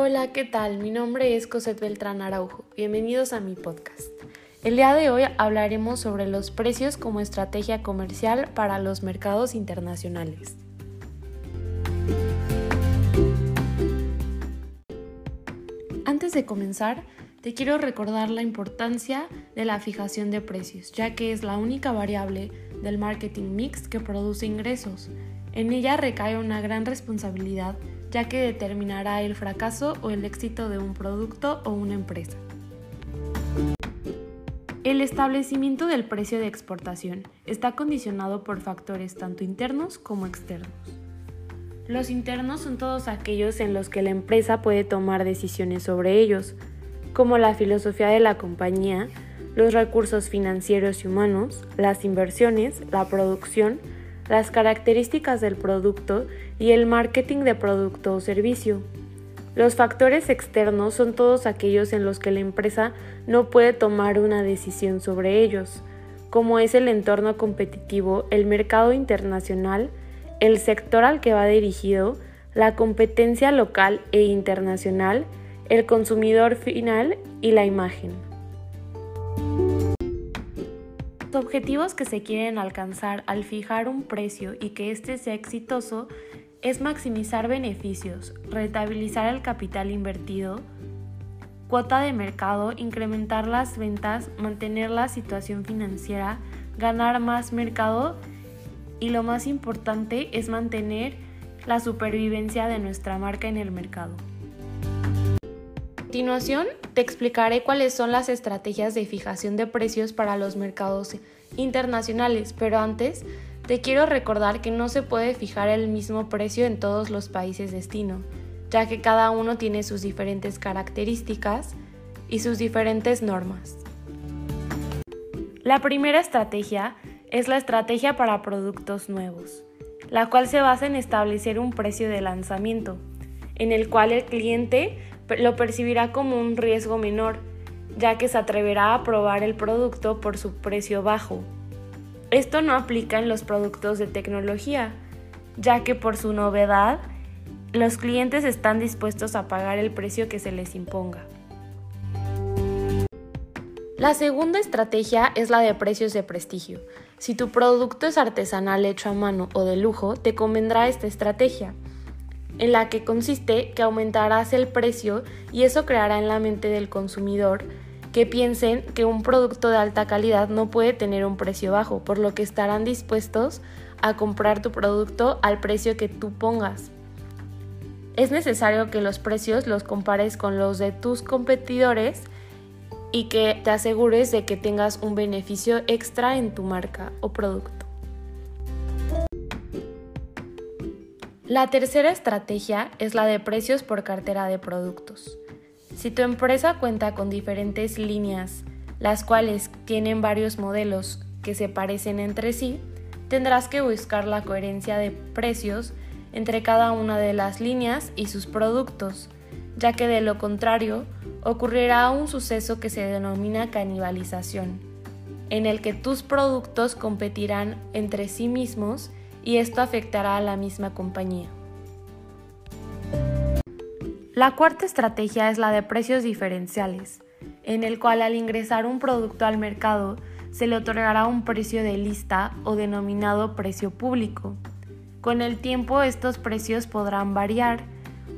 Hola, 0.00 0.30
¿qué 0.30 0.44
tal? 0.44 0.78
Mi 0.78 0.92
nombre 0.92 1.34
es 1.34 1.48
Cosette 1.48 1.80
Beltrán 1.80 2.22
Araujo. 2.22 2.64
Bienvenidos 2.76 3.32
a 3.32 3.40
mi 3.40 3.56
podcast. 3.56 4.12
El 4.62 4.76
día 4.76 4.94
de 4.94 5.10
hoy 5.10 5.24
hablaremos 5.38 5.98
sobre 5.98 6.28
los 6.28 6.52
precios 6.52 6.96
como 6.96 7.18
estrategia 7.18 7.82
comercial 7.82 8.48
para 8.54 8.78
los 8.78 9.02
mercados 9.02 9.56
internacionales. 9.56 10.54
Antes 16.04 16.30
de 16.30 16.46
comenzar, 16.46 17.02
te 17.40 17.54
quiero 17.54 17.76
recordar 17.76 18.30
la 18.30 18.42
importancia 18.42 19.26
de 19.56 19.64
la 19.64 19.80
fijación 19.80 20.30
de 20.30 20.40
precios, 20.40 20.92
ya 20.92 21.16
que 21.16 21.32
es 21.32 21.42
la 21.42 21.58
única 21.58 21.90
variable 21.90 22.52
del 22.84 22.98
marketing 22.98 23.56
mix 23.56 23.88
que 23.88 23.98
produce 23.98 24.46
ingresos. 24.46 25.10
En 25.52 25.72
ella 25.72 25.96
recae 25.96 26.38
una 26.38 26.60
gran 26.60 26.86
responsabilidad, 26.86 27.76
ya 28.10 28.28
que 28.28 28.40
determinará 28.40 29.22
el 29.22 29.34
fracaso 29.34 29.94
o 30.02 30.10
el 30.10 30.24
éxito 30.24 30.68
de 30.68 30.78
un 30.78 30.94
producto 30.94 31.60
o 31.64 31.70
una 31.70 31.94
empresa. 31.94 32.36
El 34.84 35.00
establecimiento 35.00 35.86
del 35.86 36.04
precio 36.04 36.38
de 36.38 36.46
exportación 36.46 37.24
está 37.44 37.72
condicionado 37.72 38.42
por 38.44 38.60
factores 38.60 39.16
tanto 39.16 39.44
internos 39.44 39.98
como 39.98 40.26
externos. 40.26 40.70
Los 41.86 42.10
internos 42.10 42.60
son 42.60 42.78
todos 42.78 43.08
aquellos 43.08 43.60
en 43.60 43.74
los 43.74 43.88
que 43.88 44.02
la 44.02 44.10
empresa 44.10 44.62
puede 44.62 44.84
tomar 44.84 45.24
decisiones 45.24 45.82
sobre 45.82 46.20
ellos, 46.20 46.54
como 47.12 47.38
la 47.38 47.54
filosofía 47.54 48.08
de 48.08 48.20
la 48.20 48.38
compañía, 48.38 49.08
los 49.56 49.74
recursos 49.74 50.28
financieros 50.28 51.04
y 51.04 51.08
humanos, 51.08 51.66
las 51.76 52.04
inversiones, 52.04 52.80
la 52.90 53.08
producción, 53.08 53.80
las 54.28 54.50
características 54.50 55.40
del 55.40 55.56
producto 55.56 56.26
y 56.58 56.72
el 56.72 56.86
marketing 56.86 57.44
de 57.44 57.54
producto 57.54 58.14
o 58.14 58.20
servicio. 58.20 58.82
Los 59.54 59.74
factores 59.74 60.28
externos 60.28 60.94
son 60.94 61.14
todos 61.14 61.46
aquellos 61.46 61.92
en 61.92 62.04
los 62.04 62.18
que 62.18 62.30
la 62.30 62.40
empresa 62.40 62.92
no 63.26 63.50
puede 63.50 63.72
tomar 63.72 64.20
una 64.20 64.42
decisión 64.42 65.00
sobre 65.00 65.42
ellos, 65.42 65.82
como 66.30 66.58
es 66.58 66.74
el 66.74 66.88
entorno 66.88 67.36
competitivo, 67.36 68.26
el 68.30 68.46
mercado 68.46 68.92
internacional, 68.92 69.90
el 70.40 70.58
sector 70.58 71.04
al 71.04 71.20
que 71.20 71.32
va 71.32 71.46
dirigido, 71.46 72.16
la 72.54 72.76
competencia 72.76 73.50
local 73.50 74.00
e 74.12 74.22
internacional, 74.22 75.24
el 75.68 75.86
consumidor 75.86 76.54
final 76.54 77.18
y 77.40 77.52
la 77.52 77.64
imagen. 77.64 78.27
Objetivos 81.38 81.94
que 81.94 82.04
se 82.04 82.22
quieren 82.22 82.58
alcanzar 82.58 83.24
al 83.26 83.44
fijar 83.44 83.88
un 83.88 84.02
precio 84.02 84.54
y 84.60 84.70
que 84.70 84.90
éste 84.90 85.16
sea 85.18 85.34
exitoso 85.34 86.08
es 86.60 86.80
maximizar 86.80 87.48
beneficios, 87.48 88.34
rentabilizar 88.50 89.32
el 89.32 89.42
capital 89.42 89.90
invertido, 89.90 90.60
cuota 91.68 92.00
de 92.00 92.12
mercado, 92.12 92.72
incrementar 92.76 93.46
las 93.46 93.78
ventas, 93.78 94.30
mantener 94.38 94.90
la 94.90 95.08
situación 95.08 95.64
financiera, 95.64 96.38
ganar 96.76 97.20
más 97.20 97.52
mercado 97.52 98.16
y 99.00 99.10
lo 99.10 99.22
más 99.22 99.46
importante 99.46 100.36
es 100.36 100.48
mantener 100.48 101.16
la 101.66 101.78
supervivencia 101.78 102.66
de 102.66 102.78
nuestra 102.78 103.18
marca 103.18 103.48
en 103.48 103.56
el 103.56 103.70
mercado. 103.70 104.16
Continuación, 106.08 106.66
te 106.94 107.02
explicaré 107.02 107.62
cuáles 107.62 107.92
son 107.92 108.12
las 108.12 108.30
estrategias 108.30 108.94
de 108.94 109.04
fijación 109.04 109.58
de 109.58 109.66
precios 109.66 110.14
para 110.14 110.38
los 110.38 110.56
mercados 110.56 111.14
internacionales, 111.58 112.54
pero 112.58 112.78
antes 112.78 113.26
te 113.66 113.82
quiero 113.82 114.06
recordar 114.06 114.62
que 114.62 114.70
no 114.70 114.88
se 114.88 115.02
puede 115.02 115.34
fijar 115.34 115.68
el 115.68 115.86
mismo 115.86 116.30
precio 116.30 116.64
en 116.64 116.80
todos 116.80 117.10
los 117.10 117.28
países 117.28 117.72
destino, 117.72 118.22
ya 118.70 118.88
que 118.88 119.02
cada 119.02 119.28
uno 119.28 119.58
tiene 119.58 119.82
sus 119.82 120.00
diferentes 120.00 120.58
características 120.58 121.74
y 122.26 122.38
sus 122.38 122.56
diferentes 122.56 123.20
normas. 123.20 123.76
La 125.62 125.80
primera 125.82 126.20
estrategia 126.20 126.96
es 127.30 127.48
la 127.48 127.58
estrategia 127.58 128.16
para 128.16 128.40
productos 128.40 129.10
nuevos, 129.10 129.62
la 130.08 130.30
cual 130.30 130.48
se 130.48 130.62
basa 130.62 130.86
en 130.86 130.96
establecer 130.96 131.58
un 131.58 131.70
precio 131.70 132.08
de 132.08 132.22
lanzamiento, 132.22 132.96
en 133.56 133.72
el 133.72 133.90
cual 133.90 134.12
el 134.12 134.24
cliente 134.24 134.96
lo 135.36 135.56
percibirá 135.56 136.12
como 136.12 136.40
un 136.40 136.56
riesgo 136.56 136.98
menor, 136.98 137.38
ya 137.96 138.18
que 138.18 138.28
se 138.28 138.38
atreverá 138.38 138.94
a 138.94 139.02
probar 139.02 139.42
el 139.42 139.54
producto 139.54 140.20
por 140.20 140.38
su 140.38 140.54
precio 140.54 141.02
bajo 141.02 141.42
esto 142.30 142.60
no 142.60 142.74
aplica 142.74 143.18
en 143.18 143.28
los 143.28 143.42
productos 143.42 143.98
de 143.98 144.06
tecnología, 144.06 144.92
ya 145.56 145.82
que 145.82 145.94
por 145.94 146.18
su 146.18 146.34
novedad, 146.34 147.00
los 147.72 147.96
clientes 147.96 148.44
están 148.44 148.80
dispuestos 148.80 149.34
a 149.34 149.48
pagar 149.48 149.78
el 149.78 149.90
precio 149.90 150.28
que 150.28 150.38
se 150.38 150.52
les 150.52 150.74
imponga. 150.74 151.24
La 153.96 154.12
segunda 154.12 154.58
estrategia 154.58 155.32
es 155.36 155.48
la 155.48 155.60
de 155.60 155.74
precios 155.74 156.12
de 156.12 156.22
prestigio. 156.22 156.80
Si 157.16 157.34
tu 157.34 157.48
producto 157.48 158.06
es 158.06 158.18
artesanal 158.18 158.84
hecho 158.84 159.08
a 159.08 159.14
mano 159.14 159.48
o 159.54 159.64
de 159.64 159.76
lujo, 159.76 160.14
te 160.14 160.34
convendrá 160.34 160.86
esta 160.86 161.06
estrategia, 161.06 161.72
en 162.58 162.72
la 162.72 162.88
que 162.88 163.04
consiste 163.04 163.70
que 163.72 163.82
aumentarás 163.82 164.52
el 164.52 164.68
precio 164.68 165.22
y 165.52 165.62
eso 165.62 165.86
creará 165.86 166.18
en 166.18 166.28
la 166.28 166.38
mente 166.38 166.68
del 166.68 166.88
consumidor 166.88 167.64
que 168.12 168.26
piensen 168.26 168.82
que 168.94 169.04
un 169.04 169.22
producto 169.22 169.68
de 169.68 169.76
alta 169.76 170.06
calidad 170.06 170.48
no 170.48 170.70
puede 170.70 170.92
tener 170.92 171.24
un 171.24 171.36
precio 171.36 171.72
bajo, 171.72 172.00
por 172.00 172.18
lo 172.18 172.34
que 172.34 172.42
estarán 172.42 172.84
dispuestos 172.84 173.60
a 174.00 174.16
comprar 174.16 174.62
tu 174.62 174.70
producto 174.72 175.38
al 175.42 175.60
precio 175.60 175.96
que 175.96 176.08
tú 176.08 176.32
pongas. 176.32 176.90
Es 178.16 178.30
necesario 178.30 178.90
que 178.90 179.00
los 179.00 179.18
precios 179.18 179.66
los 179.66 179.84
compares 179.84 180.36
con 180.36 180.58
los 180.58 180.78
de 180.78 180.90
tus 180.90 181.22
competidores 181.22 182.22
y 183.12 183.24
que 183.28 183.60
te 183.62 183.70
asegures 183.70 184.30
de 184.30 184.44
que 184.44 184.56
tengas 184.56 184.98
un 185.02 185.14
beneficio 185.14 185.82
extra 185.86 186.36
en 186.36 186.54
tu 186.54 186.62
marca 186.62 187.12
o 187.20 187.32
producto. 187.32 187.87
La 191.48 191.68
tercera 191.68 192.10
estrategia 192.10 192.90
es 192.98 193.14
la 193.14 193.24
de 193.24 193.40
precios 193.40 193.82
por 193.82 194.04
cartera 194.04 194.44
de 194.48 194.58
productos. 194.58 195.38
Si 195.96 196.10
tu 196.10 196.20
empresa 196.20 196.74
cuenta 196.78 197.14
con 197.14 197.30
diferentes 197.30 197.96
líneas, 197.96 198.64
las 199.00 199.24
cuales 199.24 199.70
tienen 199.86 200.20
varios 200.20 200.58
modelos 200.58 201.20
que 201.42 201.54
se 201.54 201.70
parecen 201.70 202.20
entre 202.20 202.52
sí, 202.52 202.78
tendrás 203.28 203.66
que 203.66 203.80
buscar 203.80 204.28
la 204.28 204.42
coherencia 204.42 204.98
de 204.98 205.10
precios 205.10 205.94
entre 206.34 206.62
cada 206.62 206.92
una 206.92 207.16
de 207.16 207.32
las 207.32 207.62
líneas 207.62 208.12
y 208.14 208.26
sus 208.26 208.44
productos, 208.44 209.30
ya 209.78 209.94
que 209.94 210.06
de 210.06 210.20
lo 210.20 210.36
contrario 210.36 211.06
ocurrirá 211.42 212.10
un 212.10 212.28
suceso 212.28 212.78
que 212.78 212.90
se 212.90 213.00
denomina 213.00 213.70
canibalización, 213.70 214.80
en 215.48 215.64
el 215.64 215.80
que 215.80 215.94
tus 215.94 216.22
productos 216.22 216.94
competirán 216.94 217.80
entre 217.94 218.28
sí 218.28 218.48
mismos 218.48 219.10
y 219.48 219.56
esto 219.56 219.80
afectará 219.80 220.36
a 220.36 220.42
la 220.42 220.58
misma 220.58 220.92
compañía. 220.92 221.48
La 224.34 224.54
cuarta 224.54 224.84
estrategia 224.84 225.48
es 225.48 225.56
la 225.56 225.70
de 225.70 225.82
precios 225.82 226.22
diferenciales, 226.22 227.22
en 227.62 227.82
el 227.82 227.98
cual 227.98 228.20
al 228.20 228.34
ingresar 228.34 228.84
un 228.84 228.98
producto 228.98 229.46
al 229.46 229.56
mercado 229.56 230.16
se 230.50 230.66
le 230.66 230.76
otorgará 230.76 231.26
un 231.26 231.46
precio 231.46 231.82
de 231.82 231.96
lista 231.96 232.52
o 232.64 232.76
denominado 232.76 233.56
precio 233.56 233.90
público. 233.90 234.54
Con 235.22 235.40
el 235.40 235.56
tiempo 235.56 236.02
estos 236.02 236.36
precios 236.36 236.86
podrán 236.86 237.32
variar, 237.32 237.80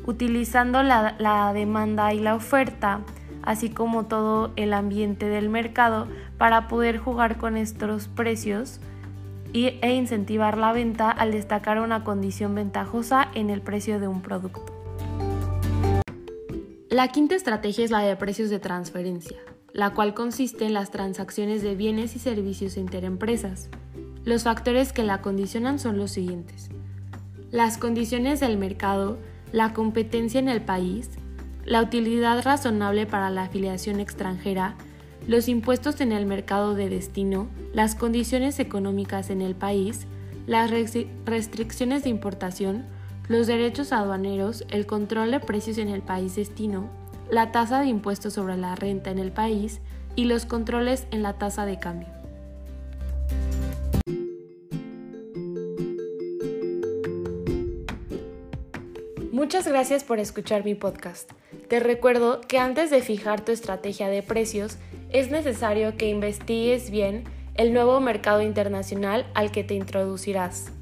utilizando 0.06 0.84
la, 0.84 1.50
demanda 1.52 2.14
y 2.14 2.20
la 2.20 2.36
oferta, 2.36 3.00
así 3.42 3.68
como 3.68 4.06
todo 4.06 4.52
el 4.54 4.72
ambiente 4.72 5.26
del 5.26 5.48
mercado, 5.48 6.06
para 6.38 6.68
poder 6.68 6.98
jugar 6.98 7.36
con 7.36 7.56
estos 7.56 8.06
precios 8.06 8.80
e 9.52 9.94
incentivar 9.94 10.56
la 10.56 10.72
venta 10.72 11.10
al 11.10 11.32
destacar 11.32 11.80
una 11.80 12.04
condición 12.04 12.54
ventajosa 12.54 13.28
en 13.34 13.50
el 13.50 13.62
precio 13.62 13.98
de 14.00 14.08
un 14.08 14.22
producto. 14.22 14.74
La 16.88 17.08
quinta 17.08 17.34
estrategia 17.34 17.84
es 17.84 17.90
la 17.90 18.00
de 18.00 18.16
precios 18.16 18.50
de 18.50 18.58
transferencia, 18.58 19.38
la 19.72 19.90
cual 19.90 20.14
consiste 20.14 20.66
en 20.66 20.74
las 20.74 20.90
transacciones 20.90 21.62
de 21.62 21.74
bienes 21.74 22.16
y 22.16 22.18
servicios 22.18 22.76
interempresas. 22.76 23.68
Los 24.24 24.42
factores 24.44 24.92
que 24.92 25.04
la 25.04 25.22
condicionan 25.22 25.78
son 25.78 25.98
los 25.98 26.10
siguientes. 26.10 26.68
Las 27.50 27.78
condiciones 27.78 28.40
del 28.40 28.58
mercado, 28.58 29.18
la 29.52 29.72
competencia 29.72 30.38
en 30.38 30.48
el 30.48 30.62
país, 30.62 31.10
la 31.64 31.82
utilidad 31.82 32.42
razonable 32.42 33.06
para 33.06 33.30
la 33.30 33.44
afiliación 33.44 34.00
extranjera, 34.00 34.76
los 35.26 35.48
impuestos 35.48 36.00
en 36.00 36.12
el 36.12 36.26
mercado 36.26 36.74
de 36.74 36.88
destino, 36.88 37.48
las 37.72 37.94
condiciones 37.94 38.58
económicas 38.58 39.30
en 39.30 39.42
el 39.42 39.54
país, 39.54 40.06
las 40.46 40.70
restricciones 41.24 42.02
de 42.02 42.10
importación, 42.10 42.84
los 43.28 43.46
derechos 43.46 43.92
aduaneros, 43.92 44.64
el 44.70 44.86
control 44.86 45.30
de 45.30 45.40
precios 45.40 45.78
en 45.78 45.88
el 45.88 46.02
país 46.02 46.34
destino, 46.34 46.90
la 47.30 47.52
tasa 47.52 47.80
de 47.80 47.86
impuestos 47.86 48.34
sobre 48.34 48.56
la 48.56 48.74
renta 48.74 49.10
en 49.10 49.18
el 49.18 49.30
país 49.30 49.80
y 50.16 50.24
los 50.24 50.46
controles 50.46 51.06
en 51.12 51.22
la 51.22 51.34
tasa 51.34 51.64
de 51.64 51.78
cambio. 51.78 52.08
Muchas 59.30 59.66
gracias 59.66 60.04
por 60.04 60.18
escuchar 60.18 60.64
mi 60.64 60.74
podcast. 60.74 61.30
Te 61.68 61.80
recuerdo 61.80 62.40
que 62.40 62.58
antes 62.58 62.90
de 62.90 63.00
fijar 63.00 63.44
tu 63.44 63.52
estrategia 63.52 64.08
de 64.08 64.22
precios, 64.22 64.76
es 65.12 65.30
necesario 65.30 65.96
que 65.96 66.08
investigues 66.08 66.90
bien 66.90 67.24
el 67.60 67.74
nuevo 67.74 68.00
mercado 68.00 68.40
internacional 68.40 69.26
al 69.34 69.52
que 69.52 69.62
te 69.64 69.74
introducirás. 69.74 70.72